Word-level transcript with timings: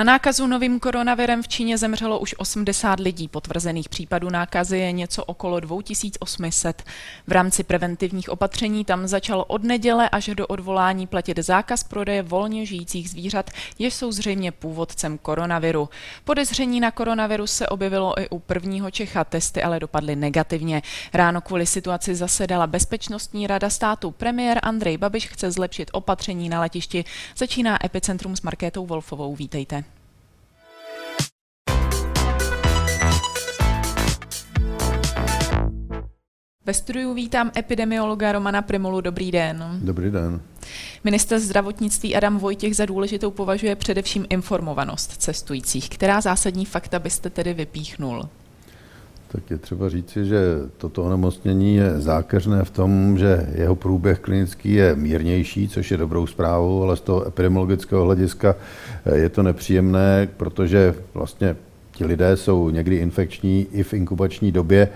Na 0.00 0.04
nákazu 0.04 0.46
novým 0.46 0.80
koronavirem 0.80 1.42
v 1.42 1.48
Číně 1.48 1.78
zemřelo 1.78 2.18
už 2.18 2.34
80 2.38 3.00
lidí. 3.00 3.28
Potvrzených 3.28 3.88
případů 3.88 4.30
nákazy 4.30 4.78
je 4.78 4.92
něco 4.92 5.24
okolo 5.24 5.60
2800. 5.60 6.82
V 7.26 7.32
rámci 7.32 7.64
preventivních 7.64 8.28
opatření 8.28 8.84
tam 8.84 9.06
začal 9.06 9.44
od 9.48 9.64
neděle 9.64 10.08
až 10.08 10.30
do 10.34 10.46
odvolání 10.46 11.06
platit 11.06 11.38
zákaz 11.38 11.84
prodeje 11.84 12.22
volně 12.22 12.66
žijících 12.66 13.10
zvířat, 13.10 13.50
jež 13.78 13.94
jsou 13.94 14.12
zřejmě 14.12 14.52
původcem 14.52 15.18
koronaviru. 15.18 15.88
Podezření 16.24 16.80
na 16.80 16.90
koronavirus 16.90 17.52
se 17.52 17.68
objevilo 17.68 18.20
i 18.20 18.28
u 18.28 18.38
prvního 18.38 18.90
Čecha, 18.90 19.24
testy 19.24 19.62
ale 19.62 19.80
dopadly 19.80 20.16
negativně. 20.16 20.82
Ráno 21.12 21.40
kvůli 21.40 21.66
situaci 21.66 22.14
zasedala 22.14 22.66
Bezpečnostní 22.66 23.46
rada 23.46 23.70
státu. 23.70 24.10
Premiér 24.10 24.58
Andrej 24.62 24.96
Babiš 24.96 25.28
chce 25.28 25.50
zlepšit 25.50 25.90
opatření 25.92 26.48
na 26.48 26.60
letišti. 26.60 27.04
Začíná 27.36 27.86
Epicentrum 27.86 28.36
s 28.36 28.42
Markétou 28.42 28.86
Wolfovou. 28.86 29.36
Vítejte. 29.36 29.89
Ve 36.70 36.74
studiu 36.74 37.14
vítám 37.14 37.50
epidemiologa 37.56 38.32
Romana 38.32 38.62
Primulu. 38.62 39.00
Dobrý 39.00 39.30
den. 39.30 39.78
Dobrý 39.82 40.10
den. 40.10 40.40
Minister 41.04 41.40
zdravotnictví 41.40 42.16
Adam 42.16 42.38
Vojtěch 42.38 42.76
za 42.76 42.86
důležitou 42.86 43.30
považuje 43.30 43.76
především 43.76 44.26
informovanost 44.28 45.16
cestujících. 45.16 45.90
Která 45.90 46.20
zásadní 46.20 46.64
fakta 46.64 46.98
byste 46.98 47.30
tedy 47.30 47.54
vypíchnul? 47.54 48.28
Tak 49.28 49.50
je 49.50 49.58
třeba 49.58 49.88
říci, 49.88 50.24
že 50.24 50.38
toto 50.76 51.04
onemocnění 51.04 51.76
je 51.76 52.00
zákeřné 52.00 52.64
v 52.64 52.70
tom, 52.70 53.18
že 53.18 53.46
jeho 53.54 53.76
průběh 53.76 54.18
klinický 54.18 54.72
je 54.72 54.96
mírnější, 54.96 55.68
což 55.68 55.90
je 55.90 55.96
dobrou 55.96 56.26
zprávou, 56.26 56.82
ale 56.82 56.96
z 56.96 57.00
toho 57.00 57.28
epidemiologického 57.28 58.04
hlediska 58.04 58.54
je 59.14 59.28
to 59.28 59.42
nepříjemné, 59.42 60.28
protože 60.36 60.94
vlastně 61.14 61.56
ti 61.92 62.04
lidé 62.04 62.36
jsou 62.36 62.70
někdy 62.70 62.96
infekční 62.96 63.66
i 63.72 63.82
v 63.82 63.94
inkubační 63.94 64.52
době 64.52 64.88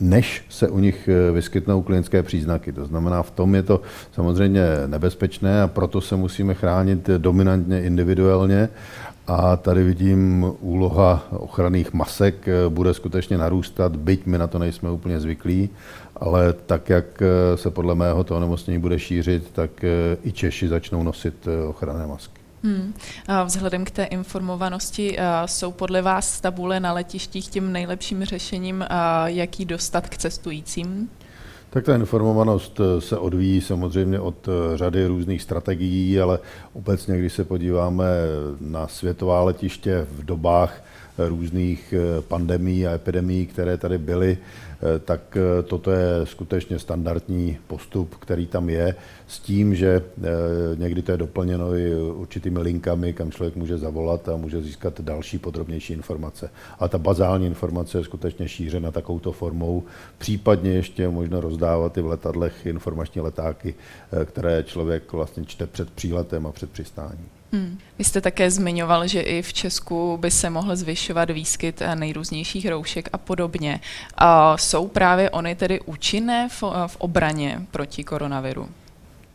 než 0.00 0.44
se 0.48 0.68
u 0.68 0.78
nich 0.78 1.08
eh, 1.08 1.32
vyskytnou 1.32 1.82
klinické 1.82 2.22
příznaky. 2.22 2.72
To 2.72 2.84
znamená, 2.84 3.22
v 3.22 3.30
tom 3.30 3.54
je 3.54 3.62
to 3.62 3.80
samozřejmě 4.12 4.62
nebezpečné 4.86 5.62
a 5.62 5.68
proto 5.68 6.00
se 6.00 6.16
musíme 6.16 6.54
chránit 6.54 7.10
dominantně 7.18 7.82
individuálně. 7.82 8.68
A 9.26 9.56
tady 9.56 9.84
vidím, 9.84 10.52
úloha 10.60 11.26
ochranných 11.30 11.92
masek 11.92 12.48
eh, 12.48 12.68
bude 12.68 12.94
skutečně 12.94 13.38
narůstat, 13.38 13.96
byť 13.96 14.26
my 14.26 14.38
na 14.38 14.46
to 14.46 14.58
nejsme 14.58 14.90
úplně 14.90 15.20
zvyklí, 15.20 15.70
ale 16.16 16.52
tak, 16.52 16.90
jak 16.90 17.22
eh, 17.22 17.56
se 17.56 17.70
podle 17.70 17.94
mého 17.94 18.24
to 18.24 18.36
onemocnění 18.36 18.78
bude 18.78 18.98
šířit, 18.98 19.50
tak 19.52 19.84
i 20.24 20.32
Češi 20.32 20.68
začnou 20.68 21.02
nosit 21.02 21.48
ochranné 21.68 22.06
masky. 22.06 22.37
Hmm. 22.62 22.94
A 23.28 23.44
vzhledem 23.44 23.84
k 23.84 23.90
té 23.90 24.04
informovanosti 24.04 25.18
jsou 25.46 25.72
podle 25.72 26.02
vás 26.02 26.40
tabule 26.40 26.80
na 26.80 26.92
letištích 26.92 27.48
tím 27.48 27.72
nejlepším 27.72 28.24
řešením, 28.24 28.84
jaký 29.26 29.64
dostat 29.64 30.08
k 30.08 30.16
cestujícím? 30.16 31.10
Tak 31.70 31.84
ta 31.84 31.94
informovanost 31.94 32.80
eh, 32.80 33.00
se 33.00 33.18
odvíjí 33.18 33.60
samozřejmě 33.60 34.20
od 34.20 34.48
eh, 34.48 34.76
řady 34.76 35.06
různých 35.06 35.42
strategií, 35.42 36.20
ale 36.20 36.38
obecně, 36.72 37.18
když 37.18 37.32
se 37.32 37.44
podíváme 37.44 38.04
na 38.60 38.88
světová 38.88 39.42
letiště 39.42 40.06
v 40.10 40.24
dobách 40.24 40.82
různých 41.18 41.94
eh, 41.96 42.22
pandemí 42.22 42.86
a 42.86 42.94
epidemí, 42.94 43.46
které 43.46 43.76
tady 43.76 43.98
byly, 43.98 44.38
eh, 44.38 44.98
tak 44.98 45.36
eh, 45.36 45.62
toto 45.62 45.90
je 45.90 46.06
skutečně 46.24 46.78
standardní 46.78 47.58
postup, 47.66 48.14
který 48.14 48.46
tam 48.46 48.68
je, 48.68 48.94
s 49.26 49.40
tím, 49.40 49.74
že 49.74 50.02
někdy 50.76 51.02
to 51.02 51.12
je 51.12 51.18
doplněno 51.18 51.74
i 51.74 51.94
určitými 51.94 52.58
linkami, 52.58 53.12
kam 53.12 53.30
člověk 53.30 53.56
může 53.56 53.78
zavolat 53.78 54.28
a 54.28 54.36
může 54.36 54.62
získat 54.62 55.00
další 55.00 55.38
podrobnější 55.38 55.92
informace. 55.92 56.50
A 56.78 56.88
ta 56.88 56.98
bazální 56.98 57.46
informace 57.46 57.98
je 57.98 58.04
skutečně 58.04 58.48
šířena 58.48 58.90
takovouto 58.90 59.32
formou, 59.32 59.82
případně 60.18 60.70
ještě 60.70 61.08
možno 61.08 61.40
rozdávat 61.40 61.98
i 61.98 62.02
v 62.02 62.06
letadlech 62.06 62.66
informační 62.66 63.20
letáky, 63.20 63.74
které 64.24 64.62
člověk 64.62 65.12
vlastně 65.12 65.44
čte 65.44 65.66
před 65.66 65.90
příletem 65.90 66.46
a 66.46 66.52
před 66.52 66.70
přistáním. 66.70 67.37
Hmm. 67.52 67.78
Vy 67.98 68.04
jste 68.04 68.20
také 68.20 68.50
zmiňoval, 68.50 69.06
že 69.06 69.20
i 69.20 69.42
v 69.42 69.52
Česku 69.52 70.16
by 70.16 70.30
se 70.30 70.50
mohl 70.50 70.76
zvyšovat 70.76 71.30
výskyt 71.30 71.82
eh, 71.82 71.96
nejrůznějších 71.96 72.68
roušek 72.68 73.08
a 73.12 73.18
podobně. 73.18 73.80
A 74.14 74.56
jsou 74.56 74.88
právě 74.88 75.30
oni 75.30 75.54
tedy 75.54 75.80
účinné 75.80 76.48
v, 76.48 76.62
v 76.86 76.96
obraně 76.96 77.62
proti 77.70 78.04
koronaviru? 78.04 78.68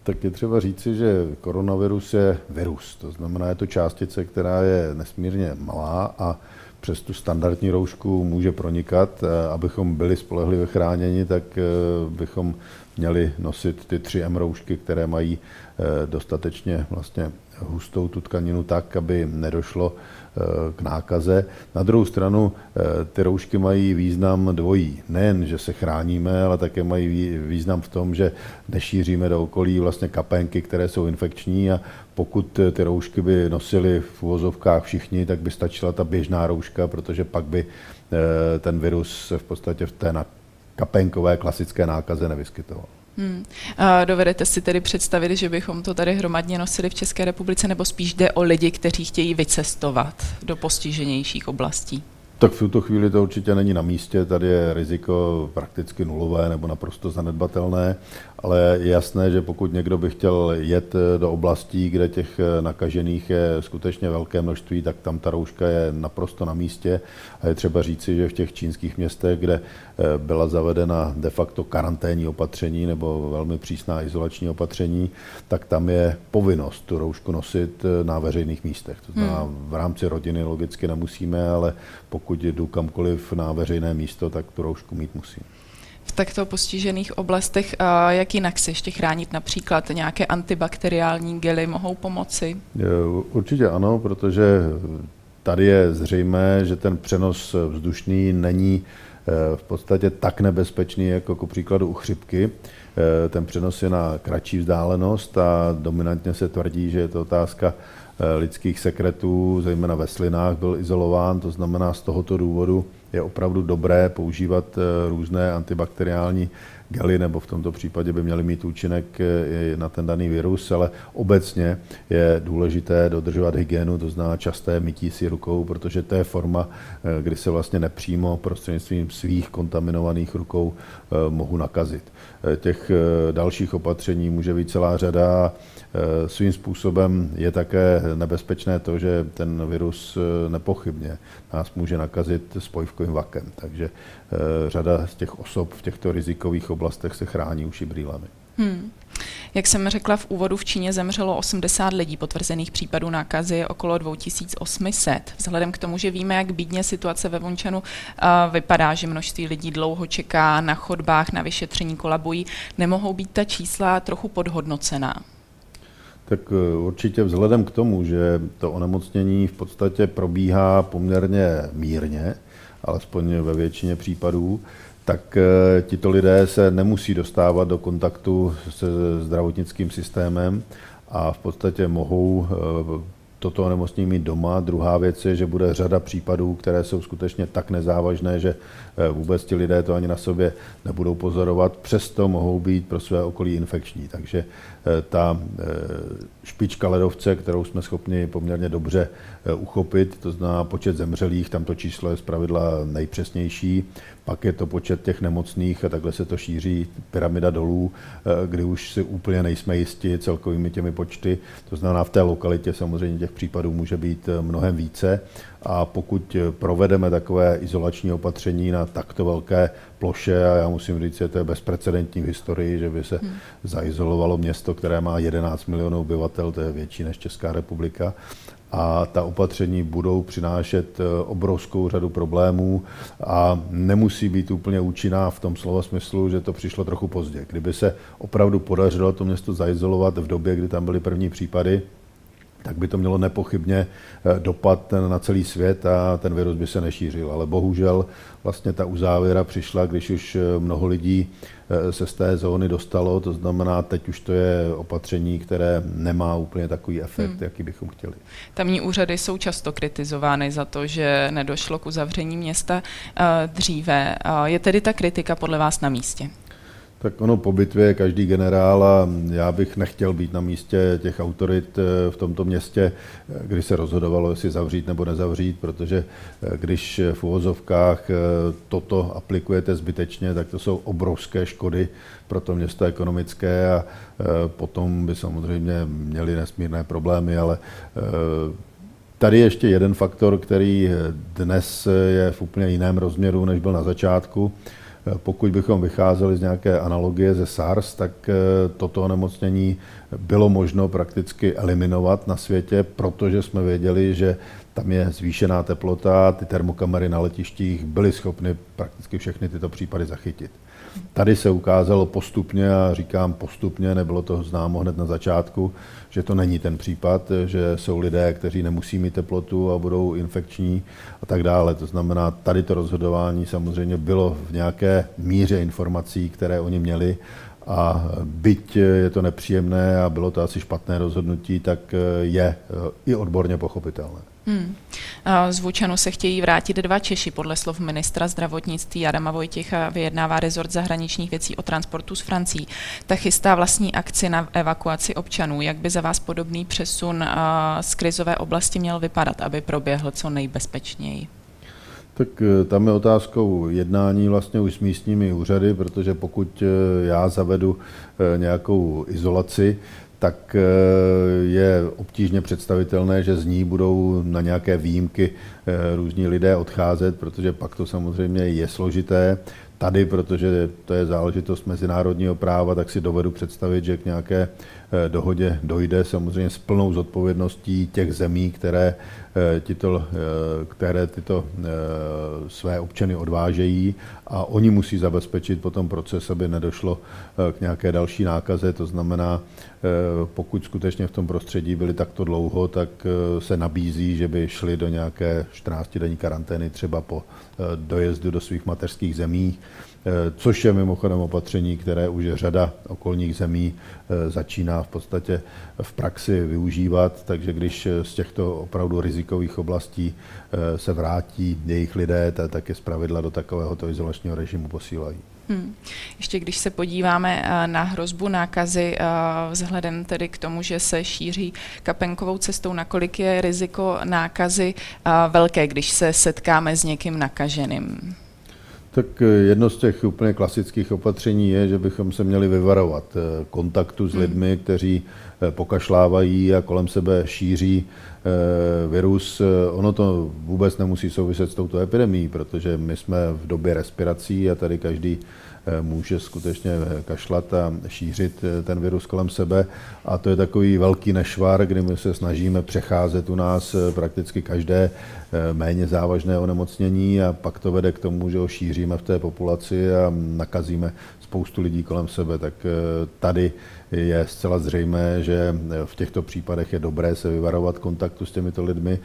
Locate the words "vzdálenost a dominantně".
104.58-106.34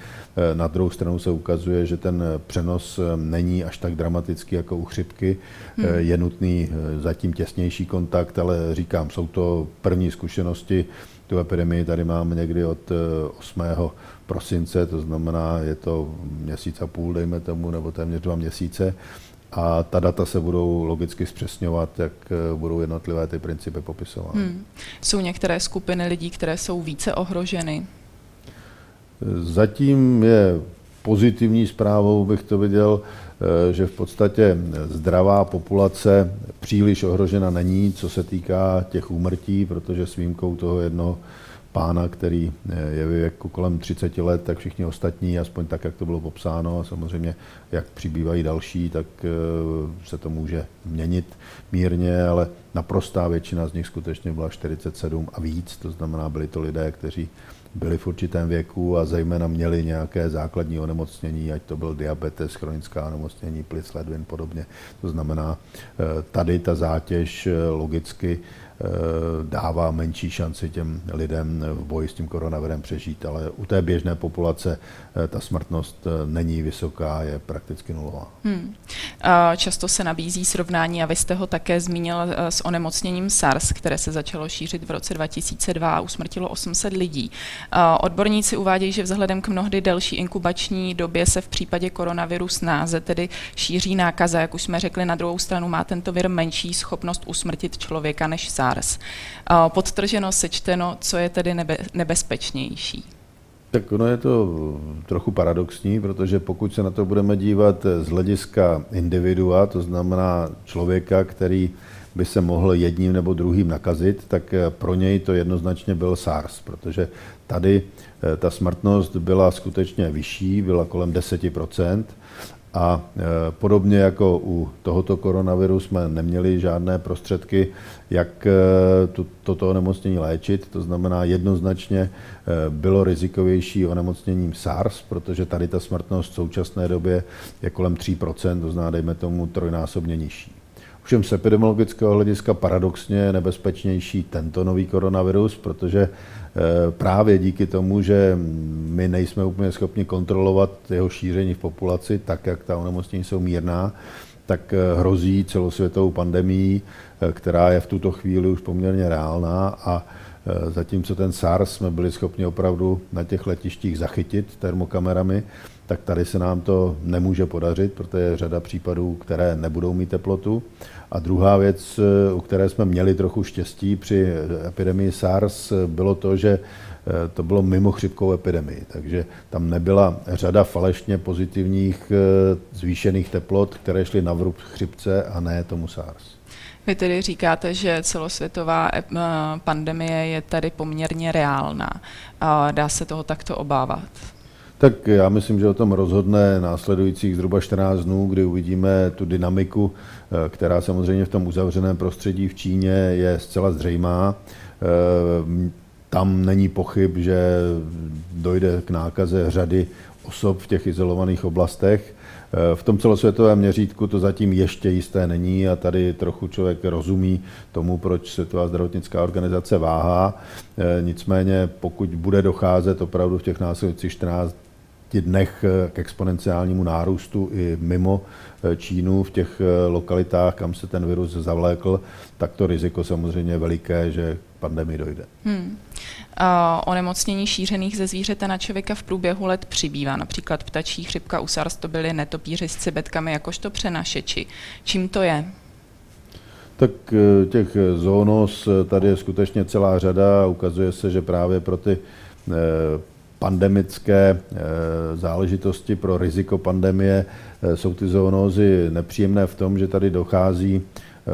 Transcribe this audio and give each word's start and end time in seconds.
Na 0.55 0.67
druhou 0.67 0.91
stranu 0.91 1.19
se 1.19 1.31
ukazuje, 1.31 1.87
že 1.87 1.97
ten 1.97 2.23
přenos 2.47 3.01
není 3.17 3.65
až 3.65 3.79
tak 3.79 3.95
dramatický 3.97 4.57
jako 4.57 4.77
u 4.77 4.85
chřipky. 4.85 5.37
Hmm. 5.77 5.87
Je 5.97 6.17
nutný 6.17 6.69
zatím 7.01 7.33
těsnější 7.33 7.87
kontakt, 7.87 8.39
ale 8.39 8.75
říkám, 8.75 9.11
jsou 9.11 9.27
to 9.27 9.67
první 9.81 10.11
zkušenosti. 10.11 10.85
Tu 11.27 11.39
epidemii 11.39 11.85
tady 11.85 12.05
máme 12.05 12.35
někdy 12.35 12.65
od 12.65 12.93
8 13.39 13.63
prosince, 14.27 14.87
to 14.87 15.01
znamená, 15.01 15.59
je 15.59 15.75
to 15.75 16.15
měsíc 16.45 16.83
a 16.83 16.87
půl, 16.87 17.13
dejme 17.13 17.41
tomu, 17.41 17.71
nebo 17.71 17.93
téměř 17.93 18.21
dva 18.21 18.37
měsíce 18.37 18.95
a 19.52 19.83
ta 19.83 20.00
data 20.00 20.26
se 20.26 20.40
budou 20.40 20.85
logicky 20.85 21.26
zpřesňovat, 21.26 21.99
jak 21.99 22.12
eh, 22.31 22.55
budou 22.55 22.81
jednotlivé 22.81 23.26
ty 23.26 23.38
principy 23.38 23.81
popisovány. 23.81 24.40
Hmm. 24.40 24.64
Jsou 25.02 25.21
některé 25.21 25.61
skupiny 25.61 26.07
lidí, 26.07 26.31
které 26.31 26.59
jsou 26.59 26.83
více 26.83 27.14
ohroženy? 27.14 27.87
Zatím 29.40 30.23
je 30.23 30.61
pozitivní 31.02 31.67
zprávou, 31.67 32.25
bych 32.25 32.43
to 32.43 32.59
viděl, 32.59 33.00
eh, 33.00 33.73
že 33.73 33.87
v 33.87 33.90
podstatě 33.90 34.57
zdravá 34.85 35.45
populace 35.45 36.35
příliš 36.61 37.02
ohrožena 37.02 37.50
není, 37.50 37.93
co 37.93 38.09
se 38.09 38.23
týká 38.23 38.85
těch 38.90 39.11
úmrtí, 39.11 39.67
protože 39.67 40.07
s 40.07 40.17
výjimkou 40.17 40.57
toho 40.57 40.81
jednoho 40.81 41.19
pána, 41.79 42.09
který 42.09 42.53
eh, 42.69 42.91
je 42.91 43.07
ve 43.07 43.19
věku 43.19 43.49
kolem 43.49 43.79
30 43.79 44.19
let, 44.19 44.43
tak 44.43 44.59
všichni 44.59 44.85
ostatní, 44.85 45.39
aspoň 45.39 45.67
tak, 45.67 45.85
jak 45.85 45.95
to 45.95 46.07
bylo 46.07 46.21
popsáno, 46.21 46.81
a 46.81 46.85
samozřejmě 46.85 47.35
jak 47.73 47.85
přibývají 47.91 48.43
další, 48.43 48.91
tak 48.91 49.07
eh, 49.25 49.29
se 50.05 50.19
to 50.19 50.31
může 50.31 50.67
měnit 50.85 51.27
mírně, 51.73 52.23
ale 52.23 52.49
naprostá 52.75 53.29
většina 53.29 53.69
z 53.69 53.73
nich 53.73 53.87
skutečně 53.87 54.33
byla 54.33 54.49
47 54.49 55.29
a 55.33 55.41
víc, 55.41 55.77
to 55.77 55.91
znamená, 55.91 56.29
byli 56.29 56.47
to 56.47 56.61
lidé, 56.61 56.93
kteří 56.93 57.29
byli 57.75 57.99
v 57.99 58.07
určitém 58.07 58.49
věku 58.49 58.99
a 58.99 59.05
zejména 59.05 59.47
měli 59.47 59.85
nějaké 59.85 60.31
základní 60.31 60.81
onemocnění, 60.81 61.53
ať 61.53 61.63
to 61.63 61.77
byl 61.77 61.95
diabetes, 61.95 62.55
chronická 62.55 63.07
onemocnění, 63.07 63.63
plic, 63.63 63.95
ledvin, 63.95 64.25
podobně. 64.25 64.67
To 65.01 65.09
znamená, 65.09 65.59
eh, 65.59 66.23
tady 66.31 66.59
ta 66.59 66.75
zátěž 66.75 67.49
logicky 67.71 68.41
dává 69.43 69.91
menší 69.91 70.31
šanci 70.31 70.71
těm 70.71 71.03
lidem 71.13 71.65
v 71.73 71.85
boji 71.85 72.09
s 72.09 72.13
tím 72.13 72.29
koronavirem 72.29 72.83
přežít, 72.83 73.27
ale 73.27 73.51
u 73.51 73.67
té 73.67 73.83
běžné 73.83 74.15
populace 74.15 74.79
eh, 75.25 75.29
ta 75.29 75.41
smrtnost 75.41 76.07
eh, 76.07 76.27
není 76.27 76.63
vysoká, 76.63 77.23
je 77.23 77.39
prakticky 77.39 77.93
nulová. 77.93 78.33
Hmm. 78.45 78.75
Často 79.57 79.89
se 79.89 80.05
nabízí 80.05 80.45
srovnání, 80.45 81.03
a 81.03 81.07
vy 81.07 81.17
jste 81.17 81.35
ho 81.35 81.47
také 81.47 81.81
zmínil, 81.81 82.17
s 82.49 82.67
onemocněním 82.67 83.31
SARS, 83.31 83.73
které 83.73 83.99
se 83.99 84.13
začalo 84.13 84.49
šířit 84.49 84.85
v 84.85 84.91
roce 84.91 85.15
2002 85.15 85.95
a 85.95 86.01
usmrtilo 86.01 86.49
800 86.49 86.93
lidí. 86.93 87.31
Odborníci 88.01 88.57
uvádějí, 88.57 88.93
že 88.93 89.03
vzhledem 89.03 89.43
k 89.43 89.49
mnohdy 89.49 89.81
delší 89.81 90.17
inkubační 90.17 90.95
době 90.95 91.27
se 91.27 91.41
v 91.41 91.49
případě 91.49 91.91
koronaviru 91.91 92.49
snáze 92.49 93.01
tedy 93.01 93.29
šíří 93.57 93.95
nákaza. 93.95 94.41
Jak 94.41 94.55
už 94.55 94.63
jsme 94.63 94.81
řekli, 94.81 95.05
na 95.05 95.15
druhou 95.15 95.39
stranu 95.39 95.69
má 95.69 95.85
tento 95.85 96.13
vir 96.13 96.29
menší 96.29 96.75
schopnost 96.75 97.23
usmrtit 97.27 97.79
člověka 97.79 98.27
než 98.27 98.49
SARS. 98.49 98.68
SARS. 98.69 98.99
Podtrženo, 99.69 100.33
sečteno, 100.33 100.97
co 101.01 101.17
je 101.17 101.29
tedy 101.29 101.55
nebe, 101.55 101.77
nebezpečnější? 101.95 103.05
Tak 103.71 103.93
ono 103.93 104.07
je 104.07 104.17
to 104.17 104.49
trochu 105.07 105.31
paradoxní, 105.31 106.01
protože 106.01 106.41
pokud 106.41 106.75
se 106.75 106.83
na 106.83 106.91
to 106.91 107.05
budeme 107.05 107.37
dívat 107.37 107.87
z 108.03 108.09
hlediska 108.09 108.85
individua, 108.93 109.67
to 109.67 109.83
znamená 109.83 110.49
člověka, 110.65 111.25
který 111.25 111.71
by 112.15 112.25
se 112.25 112.41
mohl 112.41 112.75
jedním 112.75 113.13
nebo 113.13 113.35
druhým 113.35 113.69
nakazit, 113.69 114.25
tak 114.29 114.55
pro 114.69 114.95
něj 114.95 115.19
to 115.19 115.33
jednoznačně 115.33 115.95
byl 115.95 116.17
SARS, 116.17 116.61
protože 116.65 117.09
tady 117.47 117.83
eh, 118.23 118.37
ta 118.37 118.51
smrtnost 118.51 119.17
byla 119.17 119.51
skutečně 119.51 120.11
vyšší, 120.11 120.63
byla 120.63 120.85
kolem 120.85 121.13
10 121.13 121.41
a 122.75 123.11
e, 123.17 123.51
podobně 123.51 123.99
jako 123.99 124.41
u 124.45 124.69
tohoto 124.83 125.17
koronaviru 125.17 125.81
jsme 125.81 126.09
neměli 126.09 126.61
žádné 126.61 126.99
prostředky, 126.99 127.69
jak 128.11 128.47
e, 128.47 128.53
toto 129.43 129.71
onemocnění 129.71 130.19
léčit. 130.19 130.69
To 130.69 130.83
znamená, 130.83 131.25
jednoznačně 131.25 132.01
e, 132.01 132.11
bylo 132.71 133.05
rizikovější 133.05 133.87
onemocněním 133.87 134.55
SARS, 134.55 135.03
protože 135.09 135.47
tady 135.47 135.69
ta 135.69 135.81
smrtnost 135.81 136.33
v 136.33 136.35
současné 136.35 136.89
době 136.89 137.25
je 137.63 137.71
kolem 137.71 137.95
3%, 137.95 138.61
to 138.61 138.71
znamená, 138.71 138.91
dejme 138.91 139.15
tomu 139.15 139.47
trojnásobně 139.47 140.17
nižší. 140.17 140.58
Ovšem 141.09 141.25
z 141.25 141.33
epidemiologického 141.33 142.12
hlediska 142.12 142.55
paradoxně 142.55 143.33
nebezpečnější 143.33 144.23
tento 144.23 144.65
nový 144.65 144.87
koronavirus, 144.87 145.57
protože 145.57 146.00
eh, 146.00 146.11
právě 146.91 147.38
díky 147.38 147.67
tomu, 147.67 148.03
že 148.03 148.38
my 148.88 149.09
nejsme 149.09 149.45
úplně 149.45 149.73
schopni 149.73 150.05
kontrolovat 150.05 150.71
jeho 150.91 151.09
šíření 151.09 151.55
v 151.55 151.59
populaci, 151.59 152.19
tak 152.19 152.47
jak 152.47 152.65
ta 152.65 152.77
onemocnění 152.77 153.25
jsou 153.25 153.41
mírná, 153.41 153.95
tak 154.47 154.73
eh, 154.73 154.99
hrozí 154.99 155.45
celosvětovou 155.45 156.11
pandemii, 156.11 156.83
eh, 157.21 157.33
která 157.33 157.73
je 157.73 157.81
v 157.81 157.87
tuto 157.87 158.11
chvíli 158.11 158.49
už 158.49 158.61
poměrně 158.61 159.09
reálná 159.09 159.69
a 159.69 160.07
zatímco 160.71 161.14
ten 161.14 161.33
SARS 161.33 161.71
jsme 161.71 161.90
byli 161.90 162.12
schopni 162.12 162.47
opravdu 162.47 163.00
na 163.12 163.25
těch 163.25 163.47
letištích 163.47 163.99
zachytit 163.99 164.57
termokamerami, 164.57 165.42
tak 165.87 166.00
tady 166.04 166.25
se 166.25 166.38
nám 166.38 166.61
to 166.61 166.97
nemůže 167.02 167.47
podařit, 167.47 167.92
protože 167.92 168.23
je 168.23 168.37
řada 168.37 168.61
případů, 168.61 169.14
které 169.14 169.57
nebudou 169.57 169.95
mít 169.95 170.09
teplotu. 170.09 170.62
A 171.11 171.18
druhá 171.18 171.57
věc, 171.57 171.99
eh, 171.99 172.33
u 172.33 172.40
které 172.40 172.68
jsme 172.68 172.85
měli 172.85 173.14
trochu 173.14 173.42
štěstí 173.45 173.97
při 173.97 174.26
epidemii 174.68 175.12
SARS, 175.12 175.73
bylo 175.87 176.14
to, 176.14 176.37
že 176.37 176.59
eh, 176.59 176.98
to 177.35 177.43
bylo 177.43 177.62
mimo 177.62 177.93
chřipkou 177.93 178.33
epidemii, 178.33 178.87
takže 178.93 179.27
tam 179.50 179.71
nebyla 179.71 180.17
řada 180.27 180.65
falešně 180.65 181.19
pozitivních 181.19 182.12
eh, 182.12 182.59
zvýšených 182.73 183.29
teplot, 183.29 183.75
které 183.75 184.05
šly 184.05 184.23
na 184.23 184.33
vrub 184.33 184.57
chřipce 184.59 185.25
a 185.25 185.41
ne 185.41 185.65
tomu 185.65 185.88
SARS. 185.88 186.38
Vy 186.87 186.95
tedy 186.95 187.23
říkáte, 187.23 187.75
že 187.75 187.99
celosvětová 188.03 188.91
pandemie 189.65 190.27
je 190.27 190.43
tady 190.43 190.71
poměrně 190.71 191.33
reálná. 191.33 191.91
Dá 192.71 192.88
se 192.88 193.05
toho 193.05 193.23
takto 193.23 193.57
obávat? 193.57 194.09
Tak 194.79 195.07
já 195.07 195.29
myslím, 195.29 195.61
že 195.61 195.69
o 195.69 195.75
tom 195.75 195.93
rozhodne 195.93 196.61
následujících 196.61 197.37
zhruba 197.37 197.61
14 197.61 198.00
dnů, 198.00 198.27
kdy 198.27 198.45
uvidíme 198.45 199.11
tu 199.15 199.25
dynamiku, 199.25 199.93
eh, 199.93 200.49
která 200.49 200.81
samozřejmě 200.81 201.25
v 201.25 201.29
tom 201.29 201.47
uzavřeném 201.47 201.97
prostředí 201.97 202.49
v 202.49 202.55
Číně 202.55 202.91
je 202.91 203.38
zcela 203.38 203.73
zřejmá. 203.73 204.35
Eh, 206.09 206.11
tam 206.11 206.45
není 206.45 206.69
pochyb, 206.69 207.17
že 207.17 207.38
dojde 208.33 208.83
k 208.85 208.91
nákaze 208.91 209.50
řady 209.50 209.87
osob 210.25 210.59
v 210.59 210.67
těch 210.67 210.87
izolovaných 210.87 211.45
oblastech. 211.45 212.15
Eh, 212.53 212.77
v 212.77 212.83
tom 212.83 212.99
celosvětovém 212.99 213.59
měřítku 213.59 214.07
to 214.07 214.19
zatím 214.19 214.53
ještě 214.53 214.91
jisté 214.91 215.27
není 215.27 215.69
a 215.69 215.77
tady 215.77 216.12
trochu 216.12 216.49
člověk 216.49 216.85
rozumí 216.85 217.41
tomu, 217.73 217.99
proč 217.99 218.33
Světová 218.33 218.69
zdravotnická 218.69 219.23
organizace 219.23 219.79
váhá. 219.79 220.43
Nicméně 221.00 221.69
pokud 221.81 222.09
bude 222.09 222.43
docházet 222.43 223.03
opravdu 223.03 223.38
v 223.38 223.43
těch 223.43 223.61
následujících 223.61 224.12
14 224.12 224.68
dnech 225.15 225.65
eh, 225.65 225.91
k 225.91 225.99
exponenciálnímu 225.99 226.85
nárůstu 226.85 227.50
i 227.53 227.77
mimo 227.81 228.23
eh, 228.62 228.77
Čínu 228.77 229.23
v 229.23 229.31
těch 229.31 229.61
eh, 229.61 229.87
lokalitách, 229.87 230.55
kam 230.55 230.75
se 230.75 230.87
ten 230.87 231.07
virus 231.07 231.31
zavlékl, 231.31 232.00
tak 232.38 232.53
to 232.53 232.67
riziko 232.67 233.05
samozřejmě 233.05 233.53
je 233.53 233.59
veliké, 233.59 234.11
že 234.11 234.38
k 234.57 234.61
pandemii 234.61 234.99
dojde. 234.99 235.25
Hmm. 235.45 235.79
O 236.41 236.83
onemocnění 236.87 237.47
šířených 237.47 237.97
ze 237.97 238.07
zvířete 238.07 238.49
na 238.49 238.59
člověka 238.59 238.95
v 238.95 239.03
průběhu 239.03 239.47
let 239.47 239.65
přibývá. 239.65 240.17
Například 240.17 240.65
ptačí 240.65 241.05
chřipka 241.05 241.41
u 241.41 241.47
SARS 241.47 241.77
to 241.77 241.88
byly 241.88 242.12
netopíři 242.12 242.69
s 242.69 242.77
cibetkami 242.77 243.33
jakožto 243.33 243.71
přenašeči. 243.71 244.47
Čím 244.85 245.09
to 245.09 245.23
je? 245.23 245.45
Tak 246.77 246.91
těch 247.50 247.77
zónos 247.95 248.69
tady 248.88 249.09
je 249.09 249.17
skutečně 249.17 249.65
celá 249.65 249.99
řada. 249.99 250.47
Ukazuje 250.47 250.93
se, 250.93 251.11
že 251.11 251.23
právě 251.23 251.61
pro 251.61 251.77
ty 251.77 251.99
pandemické 253.38 254.38
eh, 254.38 254.57
záležitosti, 255.16 255.97
pro 255.97 256.18
riziko 256.18 256.59
pandemie, 256.59 257.26
eh, 257.62 257.76
jsou 257.76 257.95
ty 257.95 258.09
zoonózy 258.09 258.87
nepříjemné 258.90 259.47
v 259.47 259.54
tom, 259.54 259.78
že 259.78 259.88
tady 259.88 260.11
dochází 260.11 260.83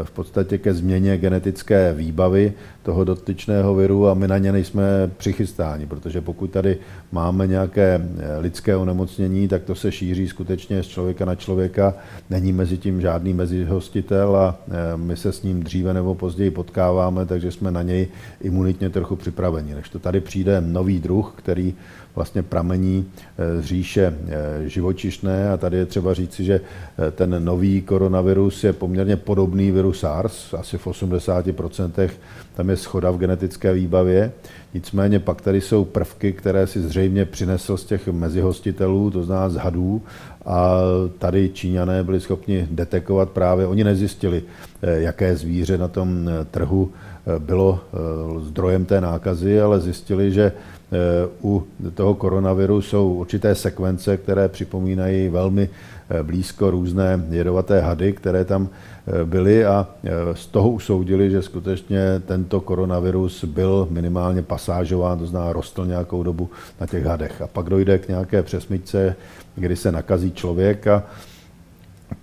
v 0.02 0.10
podstatě 0.10 0.58
ke 0.58 0.74
změně 0.74 1.18
genetické 1.18 1.94
výbavy 1.94 2.52
toho 2.82 3.04
dotyčného 3.04 3.74
viru 3.74 4.08
a 4.08 4.14
my 4.14 4.28
na 4.28 4.38
ně 4.38 4.52
nejsme 4.52 4.82
přichystáni, 5.16 5.86
protože 5.86 6.20
pokud 6.20 6.50
tady 6.50 6.78
máme 7.12 7.46
nějaké 7.46 8.08
lidské 8.40 8.76
onemocnění, 8.76 9.48
tak 9.48 9.62
to 9.62 9.74
se 9.74 9.92
šíří 9.92 10.28
skutečně 10.28 10.82
z 10.82 10.86
člověka 10.86 11.24
na 11.24 11.34
člověka, 11.34 11.94
není 12.30 12.52
mezi 12.52 12.78
tím 12.78 13.00
žádný 13.00 13.34
mezihostitel 13.34 14.36
a 14.36 14.58
my 14.96 15.16
se 15.16 15.32
s 15.32 15.42
ním 15.42 15.62
dříve 15.62 15.94
nebo 15.94 16.14
později 16.14 16.50
potkáváme, 16.50 17.26
takže 17.26 17.50
jsme 17.50 17.70
na 17.70 17.82
něj 17.82 18.08
imunitně 18.40 18.90
trochu 18.90 19.16
připraveni. 19.16 19.74
Než 19.74 19.88
to 19.88 19.98
tady 19.98 20.20
přijde 20.20 20.60
nový 20.60 21.00
druh, 21.00 21.32
který 21.36 21.74
vlastně 22.14 22.42
pramení 22.42 23.06
eh, 23.38 23.62
z 23.62 23.64
říše 23.64 24.14
eh, 24.26 24.68
živočišné 24.68 25.50
a 25.50 25.56
tady 25.56 25.76
je 25.76 25.86
třeba 25.86 26.14
říci, 26.14 26.44
že 26.44 26.60
eh, 26.60 27.10
ten 27.10 27.44
nový 27.44 27.82
koronavirus 27.82 28.64
je 28.64 28.72
poměrně 28.72 29.16
podobný 29.16 29.70
SARS, 29.92 30.54
asi 30.54 30.78
v 30.78 30.86
80% 30.86 32.10
tam 32.54 32.70
je 32.70 32.76
schoda 32.76 33.10
v 33.10 33.18
genetické 33.18 33.72
výbavě, 33.72 34.32
nicméně 34.74 35.18
pak 35.20 35.40
tady 35.40 35.60
jsou 35.60 35.84
prvky, 35.84 36.32
které 36.32 36.66
si 36.66 36.82
zřejmě 36.82 37.24
přinesl 37.24 37.76
z 37.76 37.84
těch 37.84 38.08
mezihostitelů, 38.08 39.10
to 39.10 39.24
znamená 39.24 39.48
z 39.48 39.56
hadů 39.56 40.02
a 40.46 40.78
tady 41.18 41.50
Číňané 41.54 42.04
byli 42.04 42.20
schopni 42.20 42.68
detekovat 42.70 43.30
právě, 43.30 43.66
oni 43.66 43.84
nezjistili, 43.84 44.42
jaké 44.82 45.36
zvíře 45.36 45.78
na 45.78 45.88
tom 45.88 46.30
trhu 46.50 46.92
bylo 47.38 47.80
zdrojem 48.40 48.84
té 48.84 49.00
nákazy, 49.00 49.60
ale 49.60 49.80
zjistili, 49.80 50.32
že 50.32 50.52
u 51.42 51.66
toho 51.94 52.14
koronaviru 52.14 52.82
jsou 52.82 53.14
určité 53.14 53.54
sekvence, 53.54 54.16
které 54.16 54.48
připomínají 54.48 55.28
velmi 55.28 55.68
eh, 56.10 56.22
blízko 56.22 56.70
různé 56.70 57.24
jedovaté 57.30 57.80
hady, 57.80 58.12
které 58.12 58.44
tam 58.44 58.68
byly 59.24 59.64
a 59.64 59.88
eh, 60.04 60.10
z 60.34 60.46
toho 60.46 60.70
usoudili, 60.70 61.30
že 61.30 61.42
skutečně 61.42 62.22
tento 62.26 62.60
koronavirus 62.60 63.44
byl 63.44 63.88
minimálně 63.90 64.42
pasážován, 64.42 65.18
to 65.18 65.26
znamená 65.26 65.52
rostl 65.52 65.86
nějakou 65.86 66.22
dobu 66.22 66.50
na 66.80 66.86
těch 66.86 67.04
hadech. 67.04 67.42
A 67.42 67.46
pak 67.46 67.66
dojde 67.66 67.98
k 67.98 68.08
nějaké 68.08 68.42
přesmyčce, 68.42 69.16
kdy 69.54 69.76
se 69.76 69.92
nakazí 69.92 70.32
člověk 70.32 70.86
a 70.86 71.02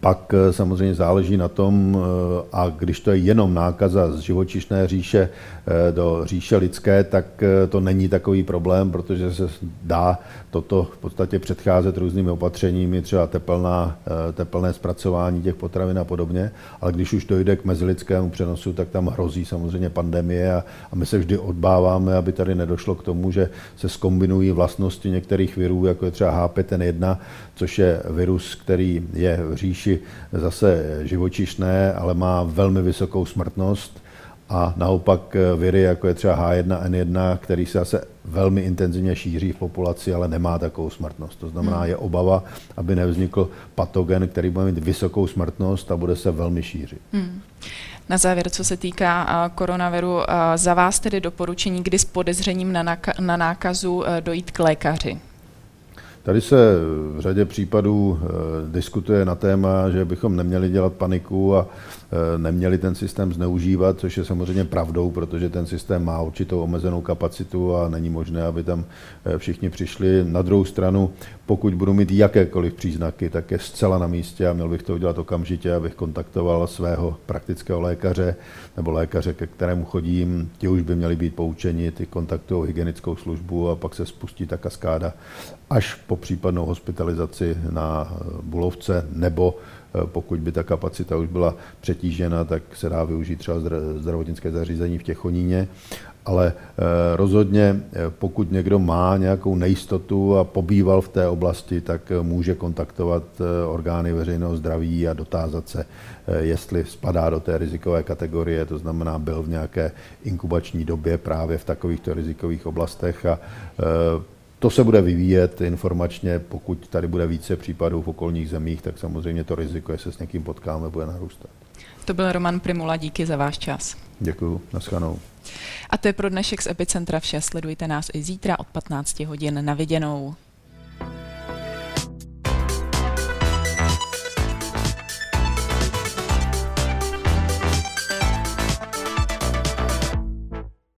pak 0.02 0.34
eh, 0.34 0.54
samozřejmě 0.54 0.96
záleží 0.96 1.38
na 1.38 1.48
tom, 1.48 1.98
eh, 1.98 2.46
a 2.54 2.70
když 2.70 3.00
to 3.00 3.12
je 3.12 3.18
jenom 3.18 3.54
nákaza 3.54 4.12
z 4.12 4.20
živočišné 4.20 4.88
říše 4.88 5.30
eh, 5.30 5.92
do 5.92 6.22
říše 6.26 6.58
lidské, 6.58 7.04
tak 7.04 7.26
to 7.70 7.80
není 7.80 8.10
takový 8.10 8.44
problém, 8.44 8.92
protože 8.92 9.34
se 9.34 9.50
dá 9.84 10.20
toto 10.50 10.84
v 10.84 10.98
podstatě 10.98 11.40
předcházet 11.40 11.98
různými 11.98 12.30
opatřeními, 12.30 13.02
třeba 13.02 13.28
teplná, 13.28 13.98
teplné 14.34 14.74
zpracování 14.74 15.42
těch 15.42 15.56
potravin 15.56 16.00
a 16.00 16.04
podobně. 16.04 16.52
Ale 16.82 16.92
když 16.92 17.14
už 17.14 17.26
dojde 17.26 17.56
k 17.56 17.66
mezilidskému 17.66 18.30
přenosu, 18.30 18.74
tak 18.74 18.90
tam 18.90 19.08
hrozí 19.08 19.46
samozřejmě 19.46 19.90
pandemie 19.90 20.54
a, 20.54 20.64
a 20.92 20.96
my 20.96 21.06
se 21.06 21.18
vždy 21.18 21.38
odbáváme, 21.38 22.16
aby 22.16 22.32
tady 22.32 22.56
nedošlo 22.56 22.96
k 22.96 23.04
tomu, 23.04 23.32
že 23.32 23.50
se 23.78 23.90
skombinují 23.90 24.52
vlastnosti 24.52 25.10
některých 25.10 25.58
virů, 25.58 25.86
jako 25.86 26.06
je 26.06 26.12
třeba 26.12 26.48
H5N1, 26.48 27.18
což 27.56 27.80
je 27.80 28.02
virus, 28.10 28.56
který 28.56 29.08
je 29.14 29.40
v 29.44 29.56
říši 29.56 29.91
zase 30.32 31.00
živočišné, 31.04 31.94
ale 31.94 32.14
má 32.14 32.44
velmi 32.44 32.82
vysokou 32.82 33.26
smrtnost. 33.26 34.02
A 34.50 34.74
naopak 34.78 35.36
viry, 35.58 35.82
jako 35.82 36.08
je 36.08 36.14
třeba 36.14 36.38
H1N1, 36.38 37.38
který 37.38 37.66
se 37.66 37.78
zase 37.78 38.04
velmi 38.26 38.62
intenzivně 38.62 39.16
šíří 39.16 39.52
v 39.52 39.56
populaci, 39.56 40.14
ale 40.14 40.28
nemá 40.28 40.60
takovou 40.60 40.90
smrtnost. 40.90 41.40
To 41.40 41.50
znamená, 41.50 41.78
hmm. 41.78 41.90
je 41.90 41.98
obava, 41.98 42.44
aby 42.78 42.96
nevznikl 42.96 43.50
patogen, 43.76 44.28
který 44.28 44.50
bude 44.50 44.66
mít 44.66 44.78
vysokou 44.78 45.28
smrtnost 45.28 45.92
a 45.92 45.98
bude 45.98 46.16
se 46.16 46.32
velmi 46.32 46.64
šířit. 46.64 47.02
Hmm. 47.14 47.42
Na 48.10 48.18
závěr, 48.18 48.50
co 48.50 48.64
se 48.64 48.78
týká 48.78 49.50
koronaviru, 49.56 50.20
za 50.56 50.74
vás 50.74 51.00
tedy 51.00 51.22
doporučení, 51.22 51.84
kdy 51.84 52.00
s 52.00 52.06
podezřením 52.06 52.74
na 53.20 53.38
nákazu 53.38 54.04
dojít 54.20 54.52
k 54.52 54.60
lékaři? 54.60 55.18
Tady 56.24 56.42
se 56.42 56.56
v 57.16 57.20
řadě 57.20 57.46
případů 57.46 58.20
eh, 58.22 58.28
diskutuje 58.72 59.26
na 59.26 59.36
téma, 59.36 59.90
že 59.90 60.06
bychom 60.06 60.36
neměli 60.36 60.70
dělat 60.70 60.94
paniku 60.94 61.56
a 61.56 61.68
neměli 62.38 62.78
ten 62.78 62.96
systém 62.96 63.34
zneužívat, 63.34 64.00
což 64.00 64.18
je 64.18 64.26
samozřejmě 64.26 64.66
pravdou, 64.66 65.12
protože 65.12 65.50
ten 65.50 65.66
systém 65.66 66.06
má 66.06 66.22
určitou 66.22 66.62
omezenou 66.62 67.02
kapacitu 67.02 67.76
a 67.76 67.90
není 67.90 68.10
možné, 68.10 68.44
aby 68.44 68.64
tam 68.64 68.86
eh, 69.26 69.38
všichni 69.38 69.70
přišli. 69.70 70.24
Na 70.24 70.42
druhou 70.42 70.66
stranu, 70.66 71.12
pokud 71.46 71.74
budu 71.74 71.94
mít 71.94 72.12
jakékoliv 72.12 72.74
příznaky, 72.74 73.30
tak 73.30 73.52
je 73.52 73.60
zcela 73.60 73.98
na 73.98 74.08
místě 74.08 74.48
a 74.48 74.54
měl 74.54 74.70
bych 74.70 74.84
to 74.84 74.94
udělat 74.94 75.18
okamžitě, 75.18 75.74
abych 75.74 75.96
kontaktoval 75.96 76.68
svého 76.68 77.18
praktického 77.26 77.82
lékaře 77.82 78.36
nebo 78.78 78.92
lékaře, 78.92 79.34
ke 79.34 79.48
kterému 79.48 79.86
chodím. 79.86 80.52
Ti 80.58 80.68
už 80.68 80.82
by 80.82 80.96
měli 80.96 81.16
být 81.16 81.36
poučeni, 81.36 81.92
ty 81.92 82.06
kontaktují 82.06 82.68
hygienickou 82.68 83.16
službu 83.16 83.70
a 83.70 83.76
pak 83.76 83.96
se 83.96 84.06
spustí 84.06 84.48
ta 84.48 84.58
kaskáda 84.58 85.14
až 85.72 85.96
po 85.96 86.16
případnou 86.16 86.66
hospitalizaci 86.66 87.58
na 87.70 88.14
Bulovce, 88.42 89.08
nebo 89.12 89.56
eh, 89.58 89.81
pokud 90.06 90.40
by 90.40 90.52
ta 90.52 90.64
kapacita 90.64 91.18
už 91.18 91.28
byla 91.28 91.56
přetížena, 91.82 92.44
tak 92.44 92.64
se 92.74 92.90
dá 92.90 93.04
využít 93.04 93.40
třeba 93.40 93.58
zdravotnické 93.98 94.52
zařízení 94.52 94.98
v 94.98 95.04
Těchoníně. 95.04 95.68
Ale 96.26 96.54
eh, 96.54 96.82
rozhodně, 97.16 97.82
eh, 97.94 98.00
pokud 98.20 98.52
někdo 98.52 98.80
má 98.80 99.18
nějakou 99.18 99.56
nejistotu 99.56 100.38
a 100.38 100.44
pobýval 100.44 101.02
v 101.02 101.10
té 101.10 101.28
oblasti, 101.28 101.82
tak 101.82 102.12
může 102.22 102.56
kontaktovat 102.56 103.24
orgány 103.68 104.14
veřejného 104.14 104.58
zdraví 104.58 105.08
a 105.08 105.14
dotázat 105.14 105.70
se, 105.70 105.86
jestli 106.40 106.86
spadá 106.86 107.30
do 107.30 107.40
té 107.40 107.58
rizikové 107.58 108.04
kategorie, 108.04 108.66
to 108.66 108.78
znamená, 108.78 109.20
byl 109.20 109.44
v 109.44 109.50
nějaké 109.50 109.92
inkubační 110.24 110.86
době 110.86 111.18
právě 111.18 111.58
v 111.58 111.66
takovýchto 111.66 112.14
rizikových 112.14 112.66
oblastech 112.66 113.26
a 113.26 113.40
to 114.62 114.70
se 114.70 114.84
bude 114.84 115.02
vyvíjet 115.02 115.62
informačně, 115.62 116.40
pokud 116.40 116.88
tady 116.88 117.08
bude 117.08 117.28
více 117.28 117.56
případů 117.56 118.02
v 118.02 118.08
okolních 118.08 118.50
zemích, 118.50 118.82
tak 118.82 118.98
samozřejmě 118.98 119.44
to 119.44 119.56
riziko, 119.56 119.92
jestli 119.92 120.12
se 120.12 120.18
s 120.18 120.20
někým 120.20 120.44
potkáme, 120.44 120.90
bude 120.90 121.06
narůstat. 121.06 121.50
To 122.06 122.14
byl 122.14 122.32
Roman 122.32 122.60
Primula, 122.60 122.98
díky 122.98 123.26
za 123.26 123.38
váš 123.38 123.58
čas. 123.58 123.98
Děkuji, 124.20 124.62
naschledanou. 124.74 125.20
A 125.90 125.98
to 125.98 126.08
je 126.08 126.14
pro 126.14 126.30
dnešek 126.30 126.62
z 126.62 126.68
Epicentra 126.68 127.20
vše. 127.20 127.42
Sledujte 127.42 127.88
nás 127.88 128.10
i 128.14 128.24
zítra 128.24 128.60
od 128.60 128.68
15 128.68 129.20
hodin 129.20 129.66
na 129.66 129.74
viděnou. 129.74 130.36